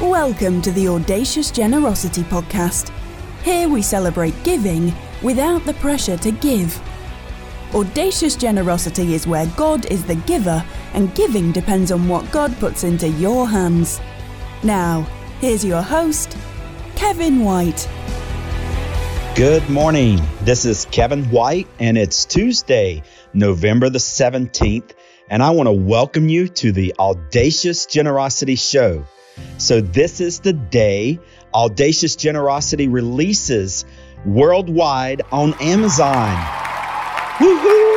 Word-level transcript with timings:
Welcome 0.00 0.62
to 0.62 0.70
the 0.70 0.86
Audacious 0.86 1.50
Generosity 1.50 2.22
Podcast. 2.22 2.92
Here 3.42 3.68
we 3.68 3.82
celebrate 3.82 4.44
giving 4.44 4.94
without 5.24 5.64
the 5.64 5.74
pressure 5.74 6.16
to 6.18 6.30
give. 6.30 6.80
Audacious 7.74 8.36
generosity 8.36 9.14
is 9.14 9.26
where 9.26 9.46
God 9.56 9.86
is 9.86 10.04
the 10.04 10.14
giver 10.14 10.64
and 10.94 11.12
giving 11.16 11.50
depends 11.50 11.90
on 11.90 12.06
what 12.06 12.30
God 12.30 12.56
puts 12.60 12.84
into 12.84 13.08
your 13.08 13.48
hands. 13.48 14.00
Now, 14.62 15.00
here's 15.40 15.64
your 15.64 15.82
host, 15.82 16.36
Kevin 16.94 17.40
White. 17.40 17.88
Good 19.34 19.68
morning. 19.68 20.20
This 20.42 20.64
is 20.64 20.86
Kevin 20.92 21.24
White, 21.24 21.66
and 21.80 21.98
it's 21.98 22.24
Tuesday, 22.24 23.02
November 23.34 23.90
the 23.90 23.98
17th, 23.98 24.92
and 25.28 25.42
I 25.42 25.50
want 25.50 25.66
to 25.66 25.72
welcome 25.72 26.28
you 26.28 26.46
to 26.46 26.70
the 26.70 26.94
Audacious 27.00 27.86
Generosity 27.86 28.54
Show. 28.54 29.04
So, 29.58 29.80
this 29.80 30.20
is 30.20 30.40
the 30.40 30.52
day 30.52 31.18
Audacious 31.54 32.16
Generosity 32.16 32.88
releases 32.88 33.84
worldwide 34.24 35.22
on 35.32 35.54
Amazon. 35.60 36.36
Woohoo! 37.38 37.88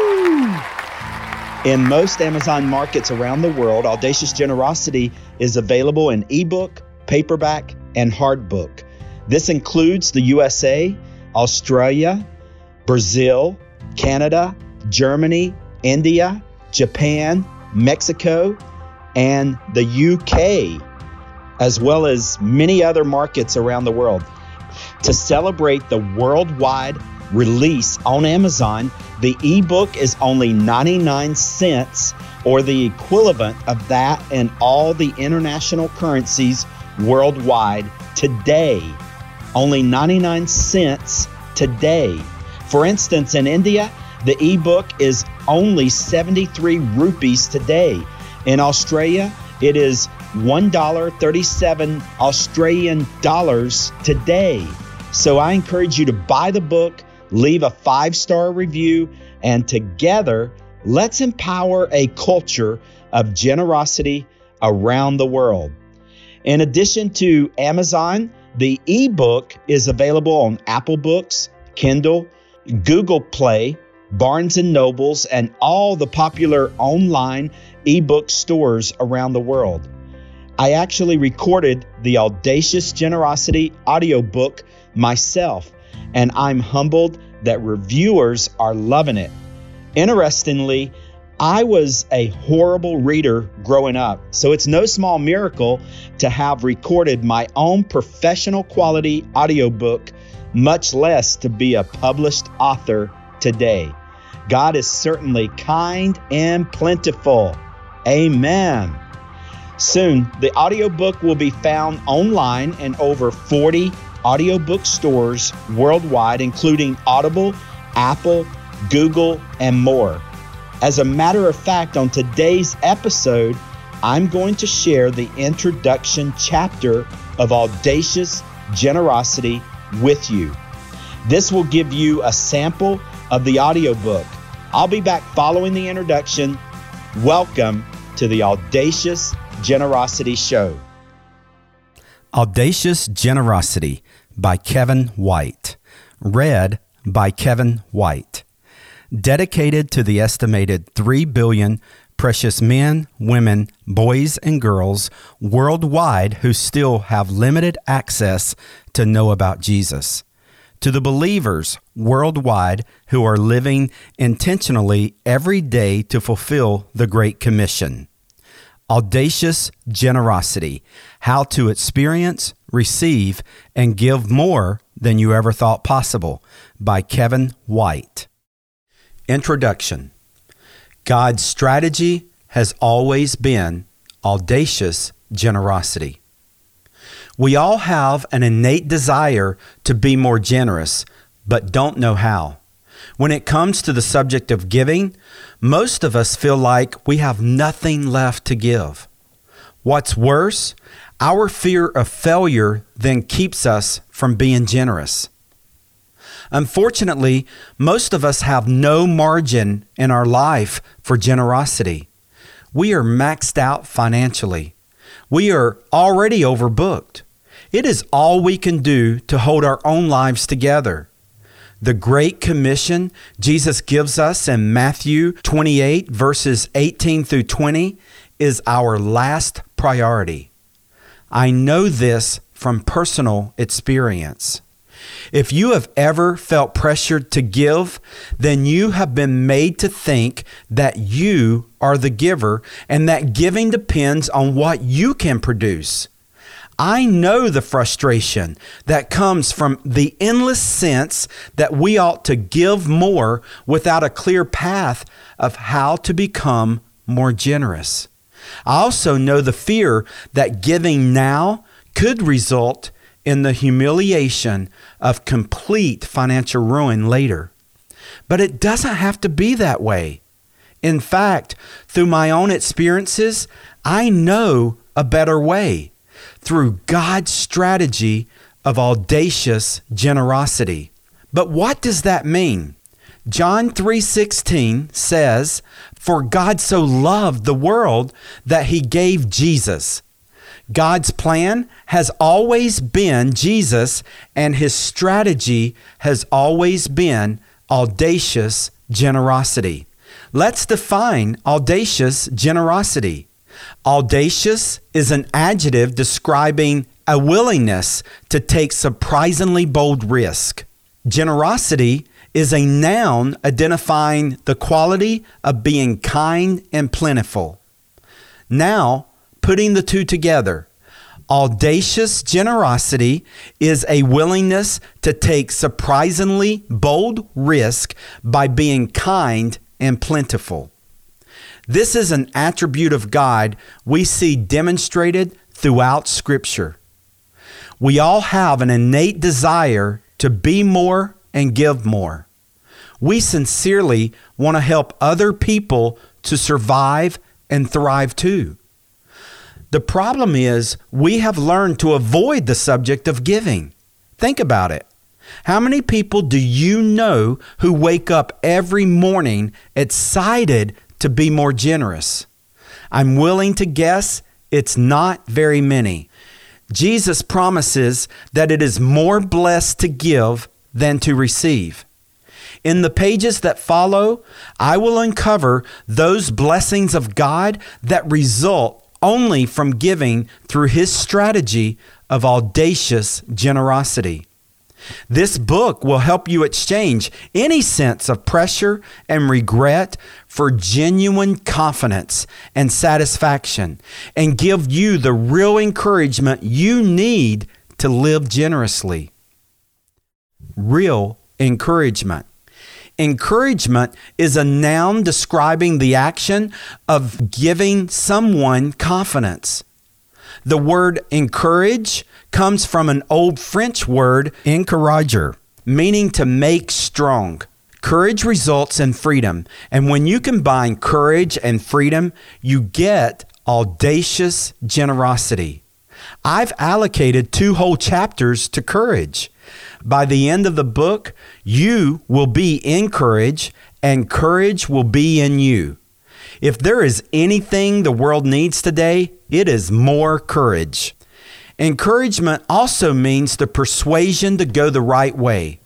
In 1.65 1.87
most 1.87 2.21
Amazon 2.21 2.65
markets 2.65 3.11
around 3.11 3.43
the 3.43 3.51
world, 3.51 3.85
Audacious 3.85 4.33
Generosity 4.33 5.11
is 5.37 5.57
available 5.57 6.09
in 6.09 6.25
ebook, 6.29 6.81
paperback, 7.05 7.75
and 7.95 8.11
hardbook. 8.11 8.83
This 9.27 9.49
includes 9.49 10.11
the 10.11 10.21
USA, 10.21 10.95
Australia, 11.35 12.27
Brazil, 12.85 13.57
Canada, 13.95 14.55
Germany, 14.89 15.53
India, 15.83 16.43
Japan, 16.71 17.45
Mexico, 17.73 18.57
and 19.15 19.57
the 19.73 19.83
UK, 19.83 20.81
as 21.61 21.79
well 21.79 22.05
as 22.05 22.37
many 22.41 22.83
other 22.83 23.05
markets 23.05 23.55
around 23.55 23.85
the 23.85 23.91
world. 23.91 24.25
To 25.03 25.13
celebrate 25.13 25.87
the 25.87 25.99
worldwide 26.17 26.97
release 27.31 27.97
on 28.05 28.25
Amazon, 28.25 28.91
the 29.21 29.37
ebook 29.41 29.95
is 29.95 30.17
only 30.19 30.51
99 30.51 31.35
cents 31.35 32.13
or 32.43 32.61
the 32.61 32.85
equivalent 32.85 33.55
of 33.69 33.87
that 33.87 34.21
in 34.33 34.51
all 34.59 34.93
the 34.93 35.13
international 35.17 35.87
currencies 35.89 36.65
worldwide 36.99 37.89
today 38.17 38.83
only 39.55 39.81
99 39.83 40.47
cents 40.47 41.27
today. 41.55 42.17
For 42.67 42.85
instance, 42.85 43.35
in 43.35 43.47
India, 43.47 43.91
the 44.25 44.37
ebook 44.41 44.85
is 45.01 45.25
only 45.47 45.89
73 45.89 46.79
rupees 46.79 47.47
today. 47.47 48.01
In 48.45 48.59
Australia, 48.59 49.31
it 49.61 49.75
is 49.75 50.07
$1.37 50.33 52.01
Australian 52.19 53.05
dollars 53.21 53.91
today. 54.03 54.65
So 55.11 55.37
I 55.39 55.51
encourage 55.51 55.99
you 55.99 56.05
to 56.05 56.13
buy 56.13 56.51
the 56.51 56.61
book, 56.61 57.03
leave 57.31 57.63
a 57.63 57.69
five 57.69 58.15
star 58.15 58.51
review, 58.51 59.09
and 59.43 59.67
together 59.67 60.51
let's 60.85 61.21
empower 61.21 61.89
a 61.91 62.07
culture 62.07 62.79
of 63.11 63.33
generosity 63.33 64.25
around 64.61 65.17
the 65.17 65.25
world. 65.25 65.71
In 66.43 66.61
addition 66.61 67.09
to 67.11 67.51
Amazon, 67.57 68.31
the 68.55 68.79
ebook 68.87 69.55
is 69.67 69.87
available 69.87 70.33
on 70.33 70.59
Apple 70.65 70.97
Books, 70.97 71.49
Kindle, 71.75 72.27
Google 72.83 73.21
Play, 73.21 73.77
Barnes 74.11 74.57
and 74.57 74.73
Nobles, 74.73 75.25
and 75.25 75.53
all 75.61 75.95
the 75.95 76.07
popular 76.07 76.71
online 76.77 77.51
ebook 77.85 78.29
stores 78.29 78.93
around 78.99 79.33
the 79.33 79.39
world. 79.39 79.87
I 80.61 80.73
actually 80.73 81.17
recorded 81.17 81.87
the 82.03 82.19
Audacious 82.19 82.91
Generosity 82.91 83.73
audiobook 83.87 84.61
myself, 84.93 85.71
and 86.13 86.29
I'm 86.35 86.59
humbled 86.59 87.17
that 87.41 87.63
reviewers 87.63 88.51
are 88.59 88.75
loving 88.75 89.17
it. 89.17 89.31
Interestingly, 89.95 90.91
I 91.39 91.63
was 91.63 92.05
a 92.11 92.27
horrible 92.27 93.01
reader 93.01 93.49
growing 93.63 93.95
up, 93.95 94.21
so 94.29 94.51
it's 94.51 94.67
no 94.67 94.85
small 94.85 95.17
miracle 95.17 95.81
to 96.19 96.29
have 96.29 96.63
recorded 96.63 97.23
my 97.23 97.47
own 97.55 97.83
professional 97.83 98.63
quality 98.63 99.27
audiobook, 99.35 100.11
much 100.53 100.93
less 100.93 101.37
to 101.37 101.49
be 101.49 101.73
a 101.73 101.83
published 101.83 102.45
author 102.59 103.09
today. 103.39 103.91
God 104.47 104.75
is 104.75 104.87
certainly 104.87 105.47
kind 105.57 106.21
and 106.29 106.71
plentiful. 106.71 107.57
Amen. 108.07 109.00
Soon, 109.81 110.31
the 110.39 110.55
audiobook 110.55 111.23
will 111.23 111.33
be 111.33 111.49
found 111.49 111.99
online 112.05 112.73
in 112.73 112.95
over 112.97 113.31
40 113.31 113.91
audiobook 114.23 114.85
stores 114.85 115.51
worldwide, 115.75 116.39
including 116.39 116.95
Audible, 117.07 117.55
Apple, 117.95 118.45
Google, 118.91 119.41
and 119.59 119.75
more. 119.79 120.21
As 120.83 120.99
a 120.99 121.03
matter 121.03 121.49
of 121.49 121.55
fact, 121.55 121.97
on 121.97 122.11
today's 122.11 122.77
episode, 122.83 123.57
I'm 124.03 124.27
going 124.27 124.53
to 124.57 124.67
share 124.67 125.09
the 125.09 125.27
introduction 125.35 126.31
chapter 126.37 127.07
of 127.39 127.51
Audacious 127.51 128.43
Generosity 128.75 129.63
with 129.99 130.29
you. 130.29 130.51
This 131.27 131.51
will 131.51 131.63
give 131.63 131.91
you 131.91 132.21
a 132.21 132.31
sample 132.31 133.01
of 133.31 133.45
the 133.45 133.59
audiobook. 133.59 134.27
I'll 134.73 134.87
be 134.87 135.01
back 135.01 135.23
following 135.33 135.73
the 135.73 135.89
introduction. 135.89 136.59
Welcome 137.23 137.83
to 138.17 138.27
the 138.27 138.43
Audacious 138.43 139.33
Generosity 139.61 140.35
Show. 140.35 140.79
Audacious 142.33 143.07
Generosity 143.07 144.03
by 144.37 144.57
Kevin 144.57 145.07
White. 145.15 145.77
Read 146.21 146.79
by 147.05 147.31
Kevin 147.31 147.83
White 147.91 148.43
dedicated 149.13 149.91
to 149.91 150.03
the 150.03 150.19
estimated 150.19 150.93
3 150.93 151.25
billion 151.25 151.81
precious 152.17 152.61
men, 152.61 153.07
women, 153.19 153.67
boys, 153.87 154.37
and 154.39 154.61
girls 154.61 155.09
worldwide 155.39 156.35
who 156.35 156.53
still 156.53 156.99
have 156.99 157.31
limited 157.31 157.77
access 157.87 158.55
to 158.93 159.05
know 159.05 159.31
about 159.31 159.59
Jesus. 159.59 160.23
To 160.81 160.91
the 160.91 161.01
believers 161.01 161.79
worldwide 161.95 162.85
who 163.07 163.23
are 163.23 163.37
living 163.37 163.91
intentionally 164.17 165.15
every 165.25 165.61
day 165.61 166.01
to 166.03 166.21
fulfill 166.21 166.87
the 166.93 167.07
Great 167.07 167.39
Commission. 167.39 168.07
Audacious 168.91 169.71
Generosity 169.87 170.83
How 171.21 171.45
to 171.45 171.69
Experience, 171.69 172.53
Receive, 172.73 173.41
and 173.73 173.95
Give 173.95 174.29
More 174.29 174.81
Than 174.99 175.17
You 175.17 175.33
Ever 175.33 175.53
Thought 175.53 175.85
Possible 175.85 176.43
by 176.77 177.01
Kevin 177.01 177.53
White. 177.67 178.27
Introduction 179.29 180.11
God's 181.05 181.41
strategy 181.41 182.27
has 182.47 182.75
always 182.81 183.37
been 183.37 183.85
audacious 184.25 185.13
generosity. 185.31 186.19
We 187.37 187.55
all 187.55 187.77
have 187.77 188.25
an 188.29 188.43
innate 188.43 188.89
desire 188.89 189.57
to 189.85 189.93
be 189.93 190.17
more 190.17 190.37
generous, 190.37 191.05
but 191.47 191.71
don't 191.71 191.97
know 191.97 192.15
how. 192.15 192.57
When 193.17 193.31
it 193.31 193.45
comes 193.45 193.81
to 193.81 193.93
the 193.93 194.01
subject 194.01 194.51
of 194.51 194.69
giving, 194.69 195.15
most 195.59 196.03
of 196.03 196.15
us 196.15 196.35
feel 196.35 196.57
like 196.57 197.07
we 197.07 197.17
have 197.17 197.41
nothing 197.41 198.07
left 198.07 198.45
to 198.45 198.55
give. 198.55 199.07
What's 199.83 200.15
worse, 200.15 200.75
our 201.19 201.47
fear 201.49 201.87
of 201.87 202.07
failure 202.07 202.85
then 202.95 203.23
keeps 203.23 203.65
us 203.65 204.01
from 204.09 204.35
being 204.35 204.65
generous. 204.65 205.29
Unfortunately, 206.51 207.45
most 207.77 208.13
of 208.13 208.25
us 208.25 208.41
have 208.41 208.67
no 208.67 209.07
margin 209.07 209.85
in 209.97 210.11
our 210.11 210.25
life 210.25 210.81
for 211.01 211.17
generosity. 211.17 212.09
We 212.73 212.93
are 212.93 213.03
maxed 213.03 213.57
out 213.57 213.87
financially. 213.87 214.75
We 215.29 215.51
are 215.51 215.79
already 215.93 216.41
overbooked. 216.41 217.21
It 217.71 217.85
is 217.85 218.03
all 218.11 218.41
we 218.41 218.57
can 218.57 218.81
do 218.81 219.19
to 219.19 219.37
hold 219.37 219.63
our 219.63 219.79
own 219.85 220.09
lives 220.09 220.45
together. 220.45 221.09
The 221.83 221.95
Great 221.95 222.39
Commission 222.39 223.11
Jesus 223.39 223.81
gives 223.81 224.19
us 224.19 224.47
in 224.47 224.71
Matthew 224.71 225.31
28, 225.31 226.11
verses 226.11 226.69
18 226.75 227.23
through 227.23 227.43
20, 227.43 227.97
is 228.37 228.61
our 228.67 228.99
last 228.99 229.63
priority. 229.77 230.51
I 231.31 231.49
know 231.49 231.89
this 231.89 232.39
from 232.51 232.81
personal 232.81 233.55
experience. 233.57 234.61
If 235.31 235.51
you 235.51 235.71
have 235.71 235.89
ever 235.97 236.37
felt 236.37 236.75
pressured 236.75 237.31
to 237.31 237.41
give, 237.41 237.99
then 238.37 238.67
you 238.67 238.91
have 238.91 239.15
been 239.15 239.47
made 239.47 239.79
to 239.79 239.89
think 239.89 240.43
that 240.69 240.97
you 240.97 241.71
are 241.81 241.97
the 241.97 242.11
giver 242.11 242.61
and 242.87 243.09
that 243.09 243.33
giving 243.33 243.71
depends 243.71 244.29
on 244.29 244.53
what 244.53 244.83
you 244.83 245.15
can 245.15 245.39
produce. 245.39 246.09
I 246.79 247.05
know 247.05 247.49
the 247.49 247.61
frustration 247.61 248.57
that 248.85 249.09
comes 249.09 249.51
from 249.51 249.79
the 249.85 250.15
endless 250.19 250.61
sense 250.61 251.27
that 251.55 251.73
we 251.73 251.97
ought 251.97 252.25
to 252.25 252.35
give 252.35 252.87
more 252.87 253.41
without 253.65 254.03
a 254.03 254.09
clear 254.09 254.45
path 254.45 255.05
of 255.37 255.55
how 255.55 255.95
to 255.97 256.13
become 256.13 256.81
more 257.05 257.33
generous. 257.33 258.07
I 258.65 258.81
also 258.81 259.17
know 259.17 259.41
the 259.41 259.53
fear 259.53 260.05
that 260.33 260.61
giving 260.61 261.13
now 261.13 261.65
could 261.93 262.21
result 262.21 262.91
in 263.23 263.43
the 263.43 263.53
humiliation 263.53 264.69
of 264.99 265.25
complete 265.25 266.03
financial 266.03 266.63
ruin 266.63 267.07
later. 267.07 267.51
But 268.27 268.41
it 268.41 268.59
doesn't 268.59 268.95
have 268.95 269.21
to 269.21 269.29
be 269.29 269.53
that 269.55 269.81
way. 269.81 270.21
In 270.81 270.99
fact, 270.99 271.55
through 271.87 272.07
my 272.07 272.31
own 272.31 272.49
experiences, 272.49 273.47
I 273.85 274.09
know 274.09 274.77
a 274.95 275.03
better 275.03 275.39
way 275.39 275.91
through 276.39 276.79
God's 276.85 277.31
strategy 277.31 278.27
of 278.63 278.77
audacious 278.77 279.81
generosity. 279.93 280.91
But 281.33 281.49
what 281.49 281.81
does 281.81 282.01
that 282.03 282.25
mean? 282.25 282.75
John 283.27 283.69
3:16 283.69 284.89
says, 284.91 285.61
"For 285.95 286.21
God 286.23 286.59
so 286.59 286.83
loved 286.83 287.45
the 287.45 287.53
world 287.53 288.13
that 288.45 288.67
he 288.67 288.81
gave 288.81 289.29
Jesus." 289.29 290.01
God's 290.71 291.11
plan 291.11 291.67
has 291.87 292.09
always 292.19 292.79
been 292.79 293.33
Jesus 293.33 294.03
and 294.35 294.55
his 294.55 294.73
strategy 294.73 295.75
has 295.99 296.25
always 296.31 296.87
been 296.87 297.39
audacious 297.69 298.71
generosity. 298.89 299.85
Let's 300.33 300.65
define 300.65 301.37
audacious 301.45 302.29
generosity. 302.33 303.27
Audacious 303.85 304.79
is 304.93 305.11
an 305.11 305.25
adjective 305.33 305.95
describing 305.95 306.85
a 307.07 307.17
willingness 307.17 308.03
to 308.29 308.39
take 308.39 308.71
surprisingly 308.71 309.65
bold 309.65 310.09
risk. 310.09 310.65
Generosity 311.07 312.05
is 312.33 312.53
a 312.53 312.65
noun 312.65 313.35
identifying 313.43 314.37
the 314.45 314.55
quality 314.55 315.25
of 315.43 315.63
being 315.63 315.99
kind 315.99 316.65
and 316.71 316.91
plentiful. 316.91 317.59
Now, 318.49 319.07
putting 319.41 319.73
the 319.73 319.81
two 319.81 320.05
together, 320.05 320.67
audacious 321.29 322.23
generosity 322.23 323.25
is 323.59 323.85
a 323.89 324.03
willingness 324.03 324.79
to 325.01 325.13
take 325.13 325.51
surprisingly 325.51 326.63
bold 326.69 327.27
risk 327.35 327.95
by 328.23 328.47
being 328.47 328.87
kind 328.87 329.57
and 329.79 329.99
plentiful. 329.99 330.70
This 331.67 331.95
is 331.95 332.11
an 332.11 332.29
attribute 332.33 332.93
of 332.93 333.11
God 333.11 333.55
we 333.85 334.03
see 334.03 334.35
demonstrated 334.35 335.37
throughout 335.51 336.07
Scripture. 336.07 336.77
We 337.79 337.99
all 337.99 338.21
have 338.21 338.61
an 338.61 338.69
innate 338.69 339.19
desire 339.19 340.01
to 340.19 340.29
be 340.29 340.63
more 340.63 341.15
and 341.33 341.55
give 341.55 341.85
more. 341.85 342.27
We 342.99 343.19
sincerely 343.19 344.13
want 344.37 344.57
to 344.57 344.61
help 344.61 344.95
other 345.01 345.33
people 345.33 345.97
to 346.23 346.37
survive 346.37 347.19
and 347.49 347.69
thrive 347.69 348.15
too. 348.15 348.57
The 349.71 349.81
problem 349.81 350.35
is 350.35 350.77
we 350.91 351.19
have 351.19 351.37
learned 351.37 351.79
to 351.79 351.93
avoid 351.93 352.45
the 352.45 352.55
subject 352.55 353.07
of 353.07 353.23
giving. 353.23 353.73
Think 354.17 354.39
about 354.39 354.71
it. 354.71 354.85
How 355.45 355.59
many 355.59 355.81
people 355.81 356.21
do 356.21 356.39
you 356.39 356.81
know 356.81 357.39
who 357.59 357.73
wake 357.73 358.11
up 358.11 358.37
every 358.43 358.85
morning 358.85 359.53
excited 359.75 360.75
to 361.01 361.09
be 361.09 361.29
more 361.29 361.53
generous? 361.53 362.25
I'm 362.91 363.15
willing 363.15 363.53
to 363.55 363.65
guess 363.65 364.21
it's 364.49 364.77
not 364.77 365.27
very 365.27 365.61
many. 365.61 366.09
Jesus 366.71 367.21
promises 367.21 368.07
that 368.33 368.51
it 368.51 368.61
is 368.61 368.79
more 368.79 369.19
blessed 369.19 369.79
to 369.79 369.87
give 369.87 370.47
than 370.73 370.99
to 370.99 371.15
receive. 371.15 371.85
In 372.63 372.81
the 372.81 372.89
pages 372.89 373.41
that 373.41 373.59
follow, 373.59 374.23
I 374.59 374.77
will 374.77 374.99
uncover 374.99 375.63
those 375.87 376.31
blessings 376.31 376.93
of 376.93 377.15
God 377.15 377.59
that 377.81 378.09
result 378.09 378.85
only 379.01 379.45
from 379.45 379.71
giving 379.71 380.29
through 380.47 380.67
His 380.67 380.93
strategy 380.93 381.77
of 382.09 382.23
audacious 382.23 383.21
generosity. 383.33 384.27
This 385.09 385.37
book 385.37 385.83
will 385.83 385.99
help 385.99 386.27
you 386.27 386.43
exchange 386.43 387.11
any 387.33 387.61
sense 387.61 388.09
of 388.09 388.25
pressure 388.25 388.81
and 389.07 389.29
regret 389.29 389.97
for 390.27 390.51
genuine 390.51 391.37
confidence 391.37 392.27
and 392.55 392.71
satisfaction 392.71 393.79
and 394.15 394.37
give 394.37 394.71
you 394.71 394.97
the 394.97 395.13
real 395.13 395.57
encouragement 395.57 396.43
you 396.43 396.81
need 396.81 397.47
to 397.77 397.89
live 397.89 398.29
generously. 398.29 399.11
Real 400.55 401.17
encouragement. 401.39 402.25
Encouragement 402.99 403.95
is 404.17 404.37
a 404.37 404.43
noun 404.43 405.01
describing 405.01 405.79
the 405.79 405.95
action 405.95 406.53
of 406.87 407.31
giving 407.31 407.89
someone 407.89 408.73
confidence. 408.73 409.63
The 410.45 410.57
word 410.57 410.99
encourage 411.09 412.05
comes 412.31 412.65
from 412.65 412.89
an 412.89 413.03
old 413.09 413.39
French 413.39 413.87
word, 413.87 414.33
encourager, 414.45 415.35
meaning 415.65 416.09
to 416.11 416.25
make 416.25 416.71
strong. 416.71 417.41
Courage 417.81 418.23
results 418.23 418.79
in 418.79 418.93
freedom. 418.93 419.45
And 419.71 419.89
when 419.89 420.05
you 420.07 420.19
combine 420.19 420.75
courage 420.75 421.37
and 421.43 421.61
freedom, 421.61 422.13
you 422.41 422.61
get 422.61 423.25
audacious 423.47 424.53
generosity. 424.65 425.63
I've 426.23 426.53
allocated 426.57 427.31
two 427.31 427.55
whole 427.55 427.75
chapters 427.75 428.47
to 428.49 428.61
courage. 428.61 429.31
By 429.83 430.05
the 430.05 430.29
end 430.29 430.45
of 430.45 430.55
the 430.55 430.63
book, 430.63 431.13
you 431.43 432.01
will 432.07 432.27
be 432.27 432.57
in 432.63 432.89
courage, 432.89 433.51
and 433.81 434.09
courage 434.09 434.69
will 434.69 434.83
be 434.83 435.19
in 435.19 435.39
you. 435.39 435.77
If 436.39 436.57
there 436.57 436.83
is 436.83 437.03
anything 437.11 437.83
the 437.83 437.91
world 437.91 438.25
needs 438.25 438.61
today, 438.61 439.13
it 439.29 439.47
is 439.47 439.71
more 439.71 440.19
courage. 440.19 440.95
Encouragement 441.61 442.43
also 442.49 442.91
means 442.91 443.37
the 443.37 443.45
persuasion 443.45 444.35
to 444.39 444.45
go 444.45 444.71
the 444.71 444.81
right 444.81 445.15
way. 445.15 445.59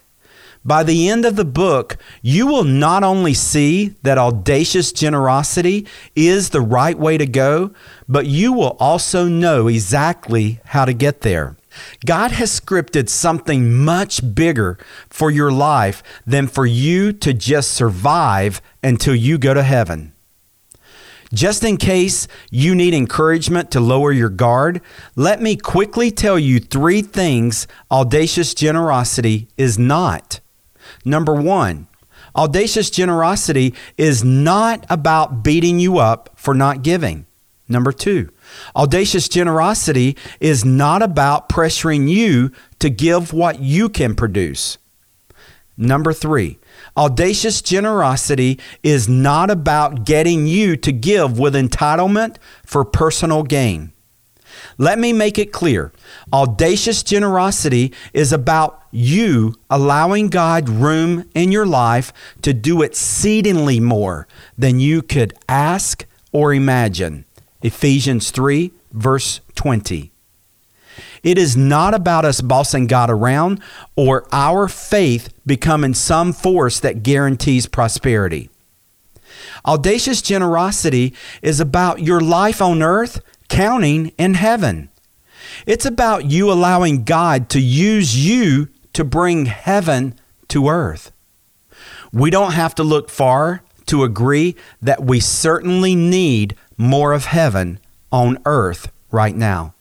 By 0.65 0.83
the 0.83 1.07
end 1.07 1.24
of 1.24 1.38
the 1.38 1.45
book, 1.45 1.95
you 2.21 2.47
will 2.47 2.65
not 2.65 3.01
only 3.01 3.33
see 3.33 3.95
that 4.03 4.18
audacious 4.18 4.92
generosity 4.92 5.88
is 6.13 6.50
the 6.50 6.59
right 6.59 7.00
way 7.00 7.18
to 7.18 7.25
go, 7.25 7.71
but 8.09 8.25
you 8.25 8.51
will 8.51 8.75
also 8.77 9.30
know 9.30 9.69
exactly 9.69 10.59
how 10.65 10.83
to 10.83 10.92
get 10.92 11.21
there. 11.21 11.56
God 12.06 12.31
has 12.31 12.59
scripted 12.59 13.07
something 13.07 13.71
much 13.71 14.36
bigger 14.36 14.77
for 15.09 15.31
your 15.31 15.51
life 15.53 16.03
than 16.27 16.48
for 16.48 16.65
you 16.65 17.13
to 17.13 17.33
just 17.33 17.71
survive 17.71 18.62
until 18.83 19.15
you 19.15 19.38
go 19.38 19.53
to 19.53 19.63
heaven. 19.63 20.12
Just 21.35 21.65
in 21.65 21.75
case 21.75 22.29
you 22.49 22.73
need 22.73 22.93
encouragement 22.93 23.69
to 23.71 23.81
lower 23.81 24.13
your 24.13 24.29
guard, 24.29 24.79
let 25.17 25.41
me 25.41 25.57
quickly 25.57 26.09
tell 26.09 26.39
you 26.39 26.60
three 26.62 27.01
things 27.01 27.67
audacious 27.91 28.53
generosity 28.53 29.50
is 29.57 29.77
not. 29.77 30.39
Number 31.03 31.36
one, 31.36 31.88
audacious 32.38 32.89
generosity 32.89 33.74
is 33.98 34.24
not 34.24 34.86
about 34.89 35.43
beating 35.43 35.77
you 35.77 35.98
up 35.98 36.29
for 36.38 36.53
not 36.53 36.83
giving. 36.83 37.25
Number 37.67 37.91
two, 37.91 38.29
audacious 38.74 39.27
generosity 39.27 40.15
is 40.39 40.63
not 40.63 41.01
about 41.01 41.50
pressuring 41.50 42.07
you 42.07 42.53
to 42.79 42.89
give 42.89 43.33
what 43.33 43.60
you 43.60 43.89
can 43.89 44.15
produce. 44.15 44.77
Number 45.75 46.13
three, 46.13 46.60
audacious 46.97 47.61
generosity 47.61 48.59
is 48.83 49.07
not 49.09 49.49
about 49.49 50.05
getting 50.05 50.47
you 50.47 50.75
to 50.77 50.91
give 50.91 51.37
with 51.37 51.55
entitlement 51.55 52.37
for 52.65 52.85
personal 52.85 53.43
gain. 53.43 53.91
Let 54.77 54.99
me 54.99 55.13
make 55.13 55.37
it 55.37 55.51
clear. 55.51 55.91
Audacious 56.33 57.03
generosity 57.03 57.93
is 58.13 58.31
about 58.33 58.83
you 58.91 59.55
allowing 59.69 60.29
God 60.29 60.69
room 60.69 61.29
in 61.33 61.51
your 61.51 61.65
life 61.65 62.13
to 62.41 62.53
do 62.53 62.81
exceedingly 62.81 63.79
more 63.79 64.27
than 64.57 64.79
you 64.79 65.01
could 65.01 65.33
ask 65.47 66.05
or 66.31 66.53
imagine. 66.53 67.25
Ephesians 67.61 68.31
3, 68.31 68.71
verse 68.91 69.41
20. 69.55 70.14
It 71.25 71.39
is 71.39 71.58
not 71.58 71.96
about 71.96 72.24
us 72.24 72.39
bossing 72.39 72.86
God 72.86 73.10
around 73.10 73.60
or 73.96 74.27
our 74.32 74.67
faith 74.67 75.34
becoming 75.44 75.96
some 75.96 76.32
force 76.32 76.79
that 76.79 77.01
guarantees 77.01 77.65
prosperity. 77.65 78.51
Audacious 79.65 80.22
generosity 80.22 81.15
is 81.41 81.60
about 81.60 82.00
your 82.00 82.22
life 82.22 82.62
on 82.62 82.84
earth 82.84 83.22
counting 83.50 84.10
in 84.20 84.36
heaven. 84.36 84.89
It's 85.65 85.86
about 85.86 86.29
you 86.29 86.51
allowing 86.51 87.03
God 87.03 87.50
to 87.50 87.60
use 87.60 88.15
you 88.15 88.70
to 88.94 89.03
bring 89.03 89.48
heaven 89.48 90.13
to 90.50 90.67
earth. 90.67 91.12
We 92.13 92.29
don't 92.29 92.53
have 92.53 92.75
to 92.75 92.84
look 92.84 93.10
far 93.10 93.63
to 93.88 94.03
agree 94.03 94.55
that 94.79 95.03
we 95.03 95.20
certainly 95.20 95.96
need 95.96 96.55
more 96.77 97.13
of 97.13 97.25
heaven 97.25 97.79
on 98.12 98.38
earth 98.46 98.91
right 99.10 99.36
now. 99.36 99.75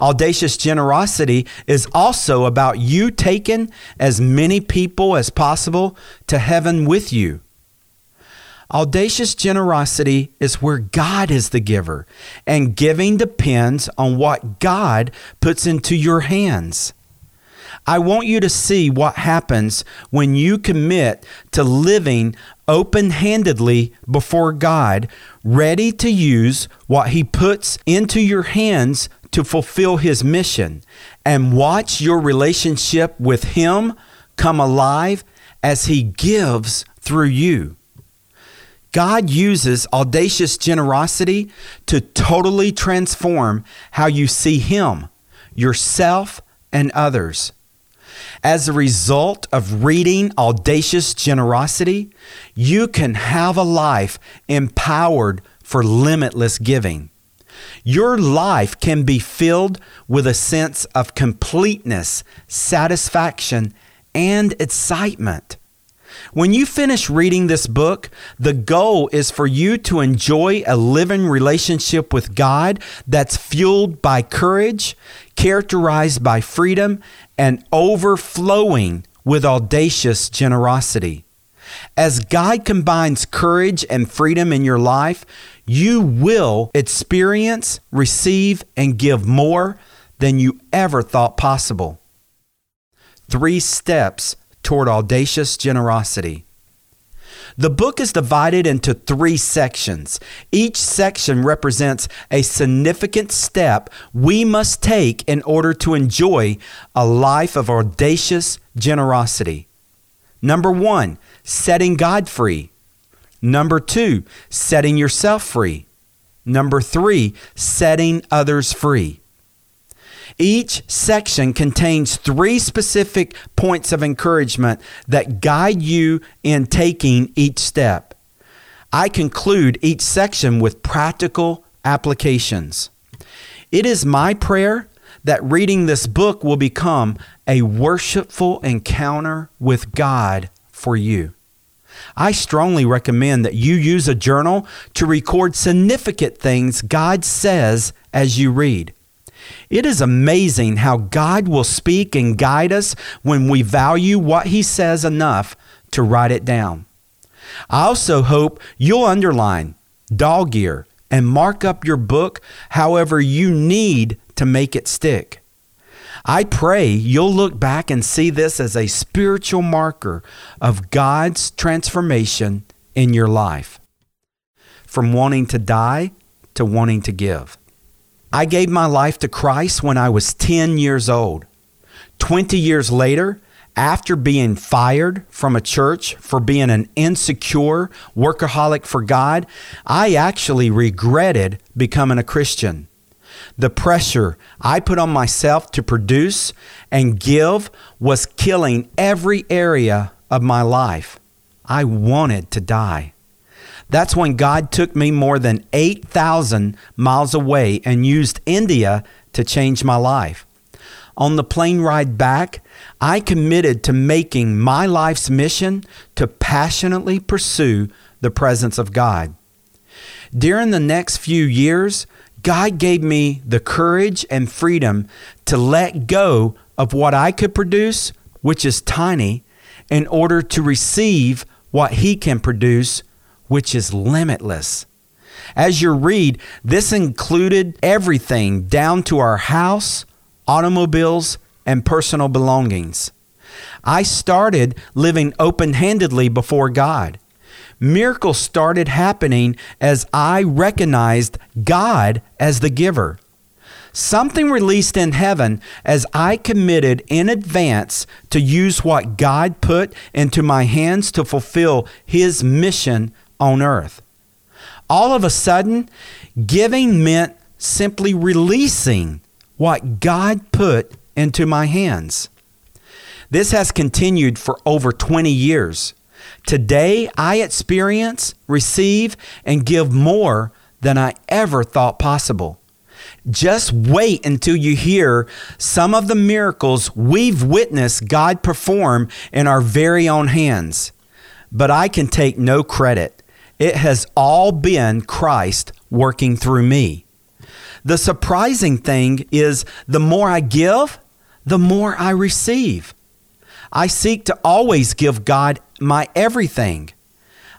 Audacious 0.00 0.56
generosity 0.56 1.46
is 1.66 1.86
also 1.92 2.44
about 2.46 2.78
you 2.78 3.10
taking 3.10 3.70
as 3.98 4.20
many 4.20 4.60
people 4.60 5.16
as 5.16 5.30
possible 5.30 5.96
to 6.26 6.38
heaven 6.38 6.86
with 6.86 7.12
you. 7.12 7.40
Audacious 8.72 9.34
generosity 9.34 10.32
is 10.38 10.62
where 10.62 10.78
God 10.78 11.30
is 11.30 11.48
the 11.48 11.60
giver, 11.60 12.06
and 12.46 12.76
giving 12.76 13.16
depends 13.16 13.90
on 13.98 14.16
what 14.16 14.60
God 14.60 15.10
puts 15.40 15.66
into 15.66 15.96
your 15.96 16.20
hands. 16.20 16.94
I 17.86 17.98
want 17.98 18.26
you 18.26 18.40
to 18.40 18.48
see 18.48 18.88
what 18.88 19.16
happens 19.16 19.84
when 20.10 20.36
you 20.36 20.58
commit 20.58 21.26
to 21.52 21.64
living 21.64 22.36
open 22.68 23.10
handedly 23.10 23.92
before 24.08 24.52
God, 24.52 25.08
ready 25.42 25.90
to 25.92 26.08
use 26.08 26.66
what 26.86 27.08
He 27.08 27.24
puts 27.24 27.78
into 27.86 28.20
your 28.20 28.42
hands 28.42 29.08
to 29.32 29.44
fulfill 29.44 29.98
His 29.98 30.24
mission, 30.24 30.82
and 31.24 31.56
watch 31.56 32.00
your 32.00 32.18
relationship 32.18 33.18
with 33.20 33.44
Him 33.44 33.94
come 34.36 34.60
alive 34.60 35.24
as 35.62 35.86
He 35.86 36.02
gives 36.02 36.84
through 37.00 37.26
you. 37.26 37.76
God 38.92 39.30
uses 39.30 39.86
audacious 39.92 40.58
generosity 40.58 41.50
to 41.86 42.00
totally 42.00 42.72
transform 42.72 43.64
how 43.92 44.06
you 44.06 44.26
see 44.26 44.58
Him, 44.58 45.08
yourself, 45.54 46.40
and 46.72 46.90
others. 46.92 47.52
As 48.42 48.68
a 48.68 48.72
result 48.72 49.46
of 49.52 49.84
reading 49.84 50.32
audacious 50.36 51.14
generosity, 51.14 52.10
you 52.54 52.88
can 52.88 53.14
have 53.14 53.56
a 53.56 53.62
life 53.62 54.18
empowered 54.48 55.42
for 55.62 55.84
limitless 55.84 56.58
giving. 56.58 57.09
Your 57.84 58.18
life 58.18 58.78
can 58.78 59.04
be 59.04 59.18
filled 59.18 59.80
with 60.08 60.26
a 60.26 60.34
sense 60.34 60.84
of 60.86 61.14
completeness, 61.14 62.24
satisfaction, 62.46 63.74
and 64.14 64.54
excitement. 64.60 65.56
When 66.32 66.52
you 66.52 66.66
finish 66.66 67.08
reading 67.08 67.46
this 67.46 67.66
book, 67.66 68.10
the 68.38 68.52
goal 68.52 69.08
is 69.12 69.30
for 69.30 69.46
you 69.46 69.78
to 69.78 70.00
enjoy 70.00 70.62
a 70.66 70.76
living 70.76 71.26
relationship 71.26 72.12
with 72.12 72.34
God 72.34 72.80
that's 73.06 73.36
fueled 73.36 74.02
by 74.02 74.22
courage, 74.22 74.96
characterized 75.36 76.22
by 76.22 76.40
freedom, 76.40 77.00
and 77.38 77.64
overflowing 77.72 79.04
with 79.24 79.44
audacious 79.44 80.28
generosity. 80.28 81.24
As 81.96 82.20
God 82.20 82.64
combines 82.64 83.24
courage 83.24 83.84
and 83.88 84.10
freedom 84.10 84.52
in 84.52 84.64
your 84.64 84.78
life, 84.78 85.24
you 85.70 86.00
will 86.00 86.68
experience, 86.74 87.78
receive, 87.92 88.64
and 88.76 88.98
give 88.98 89.24
more 89.24 89.78
than 90.18 90.36
you 90.36 90.58
ever 90.72 91.00
thought 91.00 91.36
possible. 91.36 92.00
Three 93.28 93.60
steps 93.60 94.34
toward 94.64 94.88
audacious 94.88 95.56
generosity. 95.56 96.44
The 97.56 97.70
book 97.70 98.00
is 98.00 98.12
divided 98.12 98.66
into 98.66 98.94
three 98.94 99.36
sections. 99.36 100.18
Each 100.50 100.76
section 100.76 101.44
represents 101.44 102.08
a 102.32 102.42
significant 102.42 103.30
step 103.30 103.90
we 104.12 104.44
must 104.44 104.82
take 104.82 105.22
in 105.28 105.40
order 105.42 105.72
to 105.74 105.94
enjoy 105.94 106.56
a 106.96 107.06
life 107.06 107.54
of 107.54 107.70
audacious 107.70 108.58
generosity. 108.74 109.68
Number 110.42 110.72
one, 110.72 111.16
setting 111.44 111.94
God 111.94 112.28
free. 112.28 112.72
Number 113.42 113.80
two, 113.80 114.24
setting 114.48 114.96
yourself 114.96 115.42
free. 115.42 115.86
Number 116.44 116.80
three, 116.80 117.34
setting 117.54 118.22
others 118.30 118.72
free. 118.72 119.20
Each 120.38 120.82
section 120.86 121.52
contains 121.52 122.16
three 122.16 122.58
specific 122.58 123.34
points 123.56 123.92
of 123.92 124.02
encouragement 124.02 124.80
that 125.06 125.40
guide 125.40 125.82
you 125.82 126.20
in 126.42 126.66
taking 126.66 127.32
each 127.36 127.58
step. 127.58 128.14
I 128.92 129.08
conclude 129.08 129.78
each 129.82 130.00
section 130.00 130.60
with 130.60 130.82
practical 130.82 131.64
applications. 131.84 132.90
It 133.70 133.86
is 133.86 134.04
my 134.04 134.34
prayer 134.34 134.88
that 135.24 135.42
reading 135.44 135.86
this 135.86 136.06
book 136.06 136.42
will 136.42 136.56
become 136.56 137.16
a 137.46 137.62
worshipful 137.62 138.60
encounter 138.60 139.50
with 139.58 139.92
God 139.92 140.50
for 140.72 140.96
you. 140.96 141.34
I 142.16 142.32
strongly 142.32 142.84
recommend 142.84 143.44
that 143.44 143.54
you 143.54 143.74
use 143.74 144.08
a 144.08 144.14
journal 144.14 144.66
to 144.94 145.06
record 145.06 145.54
significant 145.54 146.38
things 146.38 146.82
God 146.82 147.24
says 147.24 147.92
as 148.12 148.38
you 148.38 148.50
read. 148.50 148.92
It 149.68 149.86
is 149.86 150.00
amazing 150.00 150.78
how 150.78 150.96
God 150.96 151.48
will 151.48 151.64
speak 151.64 152.14
and 152.14 152.36
guide 152.36 152.72
us 152.72 152.94
when 153.22 153.48
we 153.48 153.62
value 153.62 154.18
what 154.18 154.46
He 154.46 154.62
says 154.62 155.04
enough 155.04 155.56
to 155.92 156.02
write 156.02 156.30
it 156.30 156.44
down. 156.44 156.86
I 157.68 157.82
also 157.86 158.22
hope 158.22 158.60
you'll 158.78 159.04
underline, 159.04 159.74
dog 160.14 160.54
ear, 160.54 160.86
and 161.10 161.26
mark 161.26 161.64
up 161.64 161.84
your 161.84 161.96
book 161.96 162.40
however 162.70 163.20
you 163.20 163.52
need 163.52 164.18
to 164.36 164.46
make 164.46 164.76
it 164.76 164.86
stick. 164.86 165.39
I 166.24 166.44
pray 166.44 166.88
you'll 166.88 167.32
look 167.32 167.58
back 167.58 167.90
and 167.90 168.04
see 168.04 168.30
this 168.30 168.60
as 168.60 168.76
a 168.76 168.86
spiritual 168.86 169.62
marker 169.62 170.22
of 170.60 170.90
God's 170.90 171.50
transformation 171.52 172.64
in 172.94 173.14
your 173.14 173.28
life. 173.28 173.80
From 174.86 175.12
wanting 175.12 175.46
to 175.46 175.58
die 175.58 176.12
to 176.54 176.64
wanting 176.64 177.00
to 177.02 177.12
give. 177.12 177.56
I 178.32 178.44
gave 178.44 178.68
my 178.68 178.86
life 178.86 179.18
to 179.20 179.28
Christ 179.28 179.82
when 179.82 179.96
I 179.96 180.08
was 180.08 180.34
10 180.34 180.78
years 180.78 181.08
old. 181.08 181.46
20 182.18 182.56
years 182.58 182.92
later, 182.92 183.40
after 183.76 184.14
being 184.14 184.56
fired 184.56 185.24
from 185.28 185.56
a 185.56 185.60
church 185.60 186.14
for 186.16 186.38
being 186.38 186.70
an 186.70 186.88
insecure 186.96 187.90
workaholic 188.16 188.84
for 188.84 189.02
God, 189.02 189.46
I 189.86 190.14
actually 190.14 190.70
regretted 190.70 191.62
becoming 191.76 192.18
a 192.18 192.24
Christian. 192.24 192.88
The 193.60 193.68
pressure 193.68 194.38
I 194.62 194.80
put 194.80 194.98
on 194.98 195.10
myself 195.10 195.70
to 195.72 195.82
produce 195.82 196.54
and 196.90 197.20
give 197.20 197.70
was 197.98 198.24
killing 198.24 198.88
every 198.96 199.44
area 199.50 200.12
of 200.30 200.40
my 200.40 200.62
life. 200.62 201.20
I 201.66 201.84
wanted 201.84 202.50
to 202.52 202.62
die. 202.62 203.12
That's 203.90 204.16
when 204.16 204.36
God 204.36 204.72
took 204.72 204.96
me 204.96 205.10
more 205.10 205.38
than 205.38 205.66
8,000 205.74 206.74
miles 206.96 207.34
away 207.34 207.82
and 207.84 208.06
used 208.06 208.40
India 208.46 209.04
to 209.34 209.44
change 209.44 209.84
my 209.84 209.96
life. 209.96 210.46
On 211.18 211.36
the 211.36 211.44
plane 211.44 211.82
ride 211.82 212.16
back, 212.16 212.64
I 212.98 213.20
committed 213.20 213.82
to 213.82 213.92
making 213.92 214.58
my 214.58 214.86
life's 214.86 215.28
mission 215.28 215.84
to 216.14 216.26
passionately 216.26 217.20
pursue 217.20 217.88
the 218.22 218.30
presence 218.30 218.78
of 218.78 218.94
God. 218.94 219.34
During 220.34 220.70
the 220.70 220.80
next 220.80 221.18
few 221.18 221.44
years, 221.44 222.06
God 222.42 222.78
gave 222.78 223.02
me 223.02 223.42
the 223.44 223.60
courage 223.60 224.24
and 224.30 224.50
freedom 224.50 225.08
to 225.46 225.56
let 225.56 226.06
go 226.06 226.54
of 226.78 226.92
what 226.92 227.14
I 227.14 227.32
could 227.32 227.54
produce, 227.54 228.12
which 228.40 228.64
is 228.64 228.80
tiny, 228.80 229.44
in 229.90 230.06
order 230.06 230.40
to 230.42 230.62
receive 230.62 231.44
what 231.70 231.94
He 231.94 232.16
can 232.16 232.40
produce, 232.40 233.02
which 233.48 233.74
is 233.74 233.92
limitless. 233.92 234.86
As 235.56 235.82
you 235.82 235.92
read, 235.92 236.40
this 236.64 236.92
included 236.92 237.78
everything 237.82 238.64
down 238.68 239.02
to 239.04 239.18
our 239.18 239.36
house, 239.36 240.04
automobiles, 240.46 241.38
and 241.66 241.84
personal 241.84 242.28
belongings. 242.28 243.12
I 243.82 244.02
started 244.02 244.76
living 244.94 245.32
open 245.38 245.72
handedly 245.72 246.28
before 246.28 246.70
God. 246.70 247.18
Miracles 247.80 248.38
started 248.38 248.88
happening 248.88 249.56
as 249.80 250.06
I 250.12 250.42
recognized 250.42 251.38
God 251.64 252.20
as 252.38 252.60
the 252.60 252.68
giver. 252.68 253.18
Something 253.92 254.50
released 254.50 254.96
in 254.96 255.12
heaven 255.12 255.60
as 255.84 256.06
I 256.12 256.36
committed 256.36 257.02
in 257.08 257.28
advance 257.28 258.06
to 258.28 258.38
use 258.38 258.84
what 258.84 259.16
God 259.16 259.60
put 259.60 259.92
into 260.14 260.42
my 260.42 260.64
hands 260.64 261.10
to 261.12 261.24
fulfill 261.24 261.88
His 262.04 262.44
mission 262.44 263.12
on 263.40 263.62
earth. 263.62 264.02
All 264.88 265.14
of 265.14 265.24
a 265.24 265.30
sudden, 265.30 265.88
giving 266.46 267.02
meant 267.02 267.36
simply 267.58 268.14
releasing 268.14 269.20
what 269.56 270.00
God 270.00 270.52
put 270.52 270.92
into 271.16 271.46
my 271.46 271.66
hands. 271.66 272.28
This 273.30 273.52
has 273.52 273.70
continued 273.70 274.38
for 274.38 274.58
over 274.64 274.92
20 274.92 275.30
years. 275.30 275.94
Today, 276.50 277.08
I 277.16 277.42
experience, 277.42 278.34
receive, 278.48 279.16
and 279.44 279.64
give 279.64 279.92
more 279.92 280.50
than 280.80 280.98
I 280.98 281.14
ever 281.28 281.62
thought 281.62 282.00
possible. 282.00 282.60
Just 283.30 283.72
wait 283.72 284.26
until 284.26 284.56
you 284.56 284.74
hear 284.74 285.28
some 285.58 285.94
of 285.94 286.08
the 286.08 286.16
miracles 286.16 286.96
we've 286.96 287.44
witnessed 287.44 288.08
God 288.08 288.42
perform 288.42 289.06
in 289.32 289.46
our 289.46 289.60
very 289.60 290.08
own 290.08 290.26
hands. 290.26 290.90
But 291.52 291.70
I 291.70 291.86
can 291.86 292.08
take 292.08 292.36
no 292.36 292.64
credit. 292.64 293.22
It 293.60 293.76
has 293.76 294.08
all 294.16 294.50
been 294.50 295.02
Christ 295.02 295.70
working 295.88 296.34
through 296.34 296.64
me. 296.64 297.06
The 297.84 297.96
surprising 297.96 298.76
thing 298.76 299.24
is 299.30 299.64
the 299.86 300.00
more 300.00 300.28
I 300.28 300.40
give, 300.40 300.98
the 301.46 301.60
more 301.60 301.94
I 301.96 302.10
receive. 302.10 302.92
I 303.72 303.86
seek 303.86 304.24
to 304.24 304.36
always 304.42 304.94
give 304.94 305.24
God 305.24 305.60
my 305.80 306.08
everything. 306.14 306.90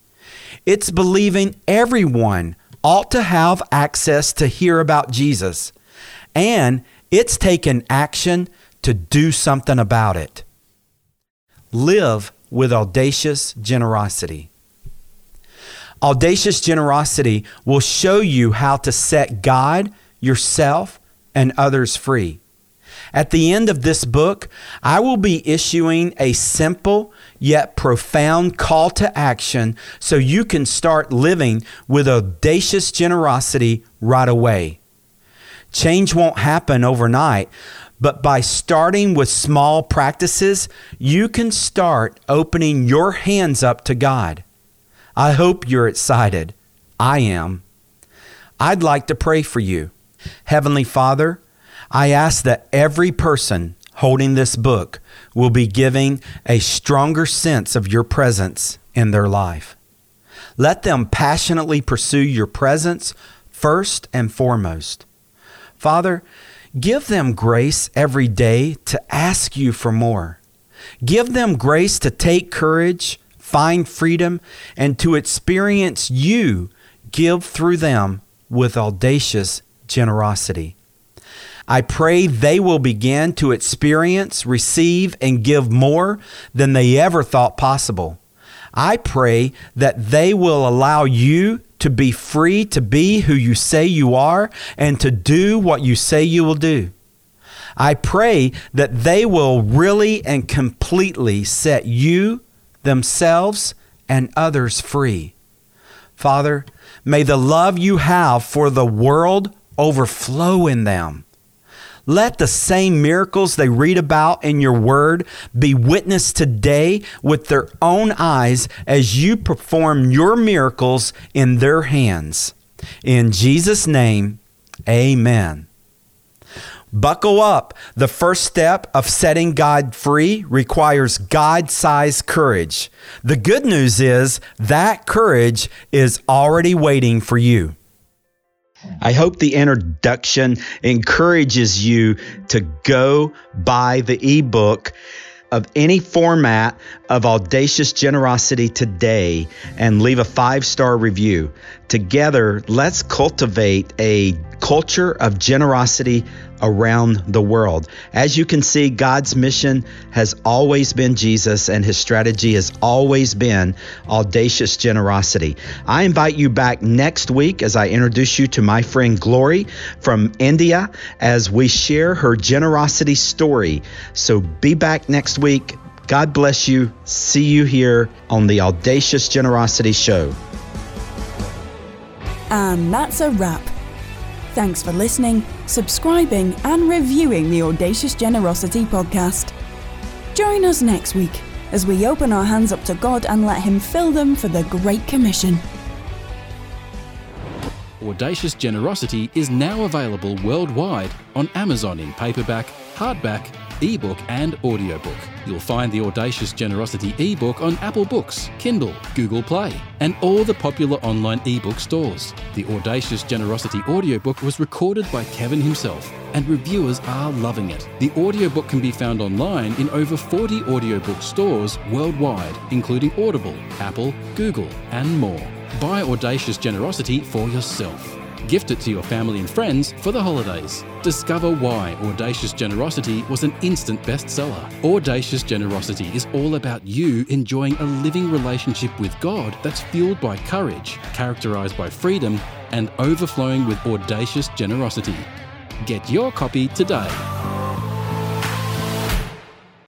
It's 0.66 0.90
believing 0.90 1.54
everyone 1.68 2.56
ought 2.82 3.10
to 3.12 3.22
have 3.22 3.62
access 3.70 4.32
to 4.34 4.46
hear 4.46 4.80
about 4.80 5.10
Jesus, 5.10 5.72
and 6.34 6.84
it's 7.10 7.36
taken 7.36 7.84
action 7.88 8.48
to 8.82 8.94
do 8.94 9.32
something 9.32 9.78
about 9.78 10.16
it. 10.16 10.44
Live 11.72 12.32
with 12.50 12.72
audacious 12.72 13.54
generosity. 13.54 14.50
Audacious 16.02 16.60
generosity 16.60 17.44
will 17.64 17.80
show 17.80 18.20
you 18.20 18.52
how 18.52 18.76
to 18.76 18.90
set 18.90 19.40
God, 19.40 19.92
yourself, 20.20 21.00
and 21.34 21.52
others 21.56 21.96
free. 21.96 22.40
At 23.14 23.30
the 23.30 23.52
end 23.52 23.68
of 23.68 23.82
this 23.82 24.04
book, 24.04 24.48
I 24.82 25.00
will 25.00 25.16
be 25.16 25.46
issuing 25.48 26.14
a 26.18 26.32
simple 26.32 27.12
yet 27.42 27.76
profound 27.76 28.56
call 28.56 28.88
to 28.90 29.18
action 29.18 29.76
so 29.98 30.16
you 30.16 30.44
can 30.44 30.64
start 30.64 31.12
living 31.12 31.62
with 31.88 32.06
audacious 32.08 32.92
generosity 32.92 33.84
right 34.00 34.28
away. 34.28 34.80
Change 35.72 36.14
won't 36.14 36.38
happen 36.38 36.84
overnight, 36.84 37.48
but 38.00 38.22
by 38.22 38.40
starting 38.40 39.14
with 39.14 39.28
small 39.28 39.82
practices, 39.82 40.68
you 40.98 41.28
can 41.28 41.50
start 41.50 42.20
opening 42.28 42.84
your 42.84 43.12
hands 43.12 43.62
up 43.62 43.82
to 43.84 43.94
God. 43.94 44.44
I 45.16 45.32
hope 45.32 45.68
you're 45.68 45.88
excited. 45.88 46.54
I 47.00 47.18
am. 47.20 47.62
I'd 48.60 48.82
like 48.82 49.06
to 49.08 49.14
pray 49.14 49.42
for 49.42 49.60
you. 49.60 49.90
Heavenly 50.44 50.84
Father, 50.84 51.42
I 51.90 52.10
ask 52.10 52.44
that 52.44 52.68
every 52.72 53.10
person 53.10 53.74
holding 54.02 54.34
this 54.34 54.54
book 54.56 55.00
will 55.34 55.48
be 55.48 55.66
giving 55.66 56.20
a 56.44 56.58
stronger 56.58 57.24
sense 57.24 57.74
of 57.74 57.90
your 57.90 58.04
presence 58.04 58.78
in 58.94 59.10
their 59.10 59.28
life. 59.28 59.74
Let 60.58 60.82
them 60.82 61.06
passionately 61.06 61.80
pursue 61.80 62.18
your 62.18 62.46
presence 62.46 63.14
first 63.50 64.08
and 64.12 64.30
foremost. 64.30 65.06
Father, 65.76 66.22
give 66.78 67.06
them 67.06 67.32
grace 67.32 67.88
every 67.94 68.28
day 68.28 68.76
to 68.84 69.14
ask 69.14 69.56
you 69.56 69.72
for 69.72 69.90
more. 69.90 70.38
Give 71.02 71.32
them 71.32 71.56
grace 71.56 71.98
to 72.00 72.10
take 72.10 72.50
courage 72.50 73.18
find 73.52 73.86
freedom, 73.86 74.40
and 74.78 74.98
to 74.98 75.14
experience 75.14 76.10
you 76.10 76.70
give 77.10 77.44
through 77.44 77.76
them 77.76 78.22
with 78.48 78.78
audacious 78.78 79.60
generosity. 79.86 80.74
I 81.68 81.80
pray 81.80 82.26
they 82.26 82.58
will 82.58 82.78
begin 82.78 83.34
to 83.34 83.52
experience, 83.52 84.44
receive, 84.44 85.16
and 85.20 85.44
give 85.44 85.70
more 85.70 86.18
than 86.54 86.72
they 86.72 86.98
ever 86.98 87.22
thought 87.22 87.56
possible. 87.56 88.18
I 88.74 88.96
pray 88.96 89.52
that 89.76 90.10
they 90.10 90.32
will 90.34 90.66
allow 90.66 91.04
you 91.04 91.60
to 91.78 91.90
be 91.90 92.10
free 92.12 92.64
to 92.66 92.80
be 92.80 93.20
who 93.20 93.34
you 93.34 93.54
say 93.54 93.84
you 93.84 94.14
are 94.14 94.50
and 94.76 95.00
to 95.00 95.10
do 95.10 95.58
what 95.58 95.82
you 95.82 95.94
say 95.94 96.22
you 96.22 96.44
will 96.44 96.54
do. 96.54 96.92
I 97.76 97.94
pray 97.94 98.52
that 98.72 99.02
they 99.02 99.24
will 99.24 99.62
really 99.62 100.24
and 100.24 100.46
completely 100.46 101.44
set 101.44 101.86
you 101.86 102.42
themselves 102.82 103.74
and 104.08 104.32
others 104.36 104.80
free. 104.80 105.34
Father, 106.14 106.64
may 107.04 107.22
the 107.22 107.36
love 107.36 107.78
you 107.78 107.96
have 107.96 108.44
for 108.44 108.70
the 108.70 108.86
world 108.86 109.54
overflow 109.78 110.66
in 110.66 110.84
them. 110.84 111.24
Let 112.06 112.38
the 112.38 112.46
same 112.46 113.00
miracles 113.00 113.56
they 113.56 113.68
read 113.68 113.96
about 113.96 114.42
in 114.44 114.60
your 114.60 114.78
word 114.78 115.26
be 115.56 115.74
witnessed 115.74 116.36
today 116.36 117.02
with 117.22 117.48
their 117.48 117.68
own 117.80 118.12
eyes 118.12 118.68
as 118.86 119.22
you 119.22 119.36
perform 119.36 120.10
your 120.10 120.36
miracles 120.36 121.12
in 121.32 121.58
their 121.58 121.82
hands. 121.82 122.54
In 123.04 123.30
Jesus' 123.30 123.86
name, 123.86 124.40
amen. 124.88 125.68
Buckle 126.92 127.40
up. 127.40 127.72
The 127.94 128.08
first 128.08 128.44
step 128.44 128.86
of 128.92 129.08
setting 129.08 129.52
God 129.52 129.94
free 129.94 130.44
requires 130.46 131.16
God 131.16 131.70
sized 131.70 132.26
courage. 132.26 132.90
The 133.24 133.36
good 133.36 133.64
news 133.64 133.98
is 133.98 134.40
that 134.58 135.06
courage 135.06 135.70
is 135.90 136.20
already 136.28 136.74
waiting 136.74 137.20
for 137.22 137.38
you. 137.38 137.76
I 139.00 139.12
hope 139.12 139.38
the 139.38 139.54
introduction 139.54 140.56
encourages 140.82 141.86
you 141.86 142.16
to 142.48 142.60
go 142.60 143.32
buy 143.54 144.00
the 144.00 144.38
ebook 144.38 144.92
of 145.50 145.66
any 145.76 145.98
format 145.98 146.78
of 147.12 147.26
audacious 147.26 147.92
generosity 147.92 148.70
today 148.70 149.46
and 149.76 150.00
leave 150.00 150.18
a 150.18 150.24
five 150.24 150.64
star 150.64 150.96
review. 150.96 151.52
Together, 151.86 152.62
let's 152.68 153.02
cultivate 153.02 153.92
a 153.98 154.32
culture 154.60 155.12
of 155.12 155.38
generosity 155.38 156.24
around 156.62 157.16
the 157.28 157.42
world. 157.42 157.86
As 158.14 158.38
you 158.38 158.46
can 158.46 158.62
see, 158.62 158.88
God's 158.88 159.36
mission 159.36 159.84
has 160.10 160.34
always 160.42 160.94
been 160.94 161.14
Jesus, 161.14 161.68
and 161.68 161.84
his 161.84 161.98
strategy 161.98 162.54
has 162.54 162.72
always 162.80 163.34
been 163.34 163.74
audacious 164.08 164.78
generosity. 164.78 165.58
I 165.86 166.04
invite 166.04 166.36
you 166.36 166.48
back 166.48 166.80
next 166.80 167.30
week 167.30 167.62
as 167.62 167.76
I 167.76 167.88
introduce 167.88 168.38
you 168.38 168.46
to 168.46 168.62
my 168.62 168.80
friend 168.80 169.20
Glory 169.20 169.66
from 170.00 170.32
India 170.38 170.90
as 171.20 171.50
we 171.50 171.68
share 171.68 172.14
her 172.14 172.36
generosity 172.36 173.16
story. 173.16 173.82
So 174.14 174.40
be 174.40 174.72
back 174.72 175.10
next 175.10 175.38
week. 175.38 175.76
God 176.12 176.34
bless 176.34 176.68
you. 176.68 176.92
See 177.04 177.42
you 177.42 177.64
here 177.64 178.10
on 178.28 178.46
the 178.46 178.60
Audacious 178.60 179.30
Generosity 179.30 179.92
Show. 179.92 180.34
And 182.50 182.92
that's 182.92 183.22
a 183.22 183.30
wrap. 183.30 183.62
Thanks 184.52 184.82
for 184.82 184.92
listening, 184.92 185.42
subscribing, 185.64 186.54
and 186.64 186.86
reviewing 186.86 187.48
the 187.48 187.62
Audacious 187.62 188.14
Generosity 188.14 188.84
podcast. 188.84 189.54
Join 190.34 190.66
us 190.66 190.82
next 190.82 191.14
week 191.14 191.40
as 191.72 191.86
we 191.86 192.06
open 192.06 192.30
our 192.30 192.44
hands 192.44 192.72
up 192.72 192.84
to 192.84 192.94
God 192.96 193.24
and 193.24 193.46
let 193.46 193.62
Him 193.62 193.80
fill 193.80 194.10
them 194.10 194.36
for 194.36 194.48
the 194.48 194.64
Great 194.64 195.06
Commission. 195.06 195.56
Audacious 198.02 198.52
Generosity 198.52 199.30
is 199.34 199.48
now 199.48 199.84
available 199.86 200.36
worldwide 200.44 201.10
on 201.34 201.48
Amazon 201.54 201.98
in 201.98 202.12
paperback, 202.12 202.66
hardback, 202.96 203.46
ebook, 203.82 204.18
and 204.28 204.58
audiobook. 204.64 205.16
You'll 205.46 205.60
find 205.60 205.90
the 205.90 206.00
Audacious 206.00 206.52
Generosity 206.52 207.14
ebook 207.18 207.60
on 207.60 207.76
Apple 207.78 208.04
Books, 208.04 208.50
Kindle, 208.58 208.94
Google 209.14 209.42
Play, 209.42 209.78
and 210.00 210.16
all 210.20 210.44
the 210.44 210.54
popular 210.54 210.98
online 210.98 211.40
ebook 211.46 211.78
stores. 211.78 212.32
The 212.54 212.64
Audacious 212.66 213.22
Generosity 213.22 213.80
audiobook 213.88 214.42
was 214.42 214.60
recorded 214.60 215.10
by 215.10 215.24
Kevin 215.24 215.60
himself, 215.60 216.12
and 216.34 216.48
reviewers 216.48 217.00
are 217.00 217.32
loving 217.32 217.70
it. 217.70 217.88
The 217.98 218.10
audiobook 218.12 218.68
can 218.68 218.80
be 218.80 218.92
found 218.92 219.20
online 219.20 219.74
in 219.74 219.90
over 219.90 220.16
40 220.16 220.62
audiobook 220.64 221.20
stores 221.20 221.78
worldwide, 221.90 222.54
including 222.70 223.12
Audible, 223.22 223.56
Apple, 223.80 224.14
Google, 224.36 224.68
and 224.90 225.18
more. 225.18 225.46
Buy 225.80 226.02
Audacious 226.02 226.56
Generosity 226.56 227.20
for 227.20 227.48
yourself. 227.48 228.21
Gift 228.48 228.70
it 228.70 228.80
to 228.80 228.90
your 228.90 229.02
family 229.02 229.38
and 229.38 229.48
friends 229.48 229.92
for 229.98 230.12
the 230.12 230.22
holidays. 230.22 230.84
Discover 231.02 231.54
why 231.56 231.94
Audacious 232.02 232.52
Generosity 232.52 233.22
was 233.24 233.44
an 233.44 233.54
instant 233.62 234.02
bestseller. 234.02 234.84
Audacious 234.84 235.42
Generosity 235.42 236.08
is 236.08 236.26
all 236.34 236.56
about 236.56 236.86
you 236.86 237.24
enjoying 237.28 237.76
a 237.76 237.84
living 237.84 238.30
relationship 238.30 238.98
with 239.00 239.18
God 239.20 239.56
that's 239.62 239.80
fueled 239.80 240.20
by 240.20 240.36
courage, 240.36 240.98
characterized 241.14 241.76
by 241.76 241.88
freedom, 241.88 242.40
and 242.72 242.90
overflowing 242.98 243.66
with 243.66 243.78
audacious 243.86 244.48
generosity. 244.48 245.16
Get 245.86 246.08
your 246.10 246.32
copy 246.32 246.68
today. 246.68 247.08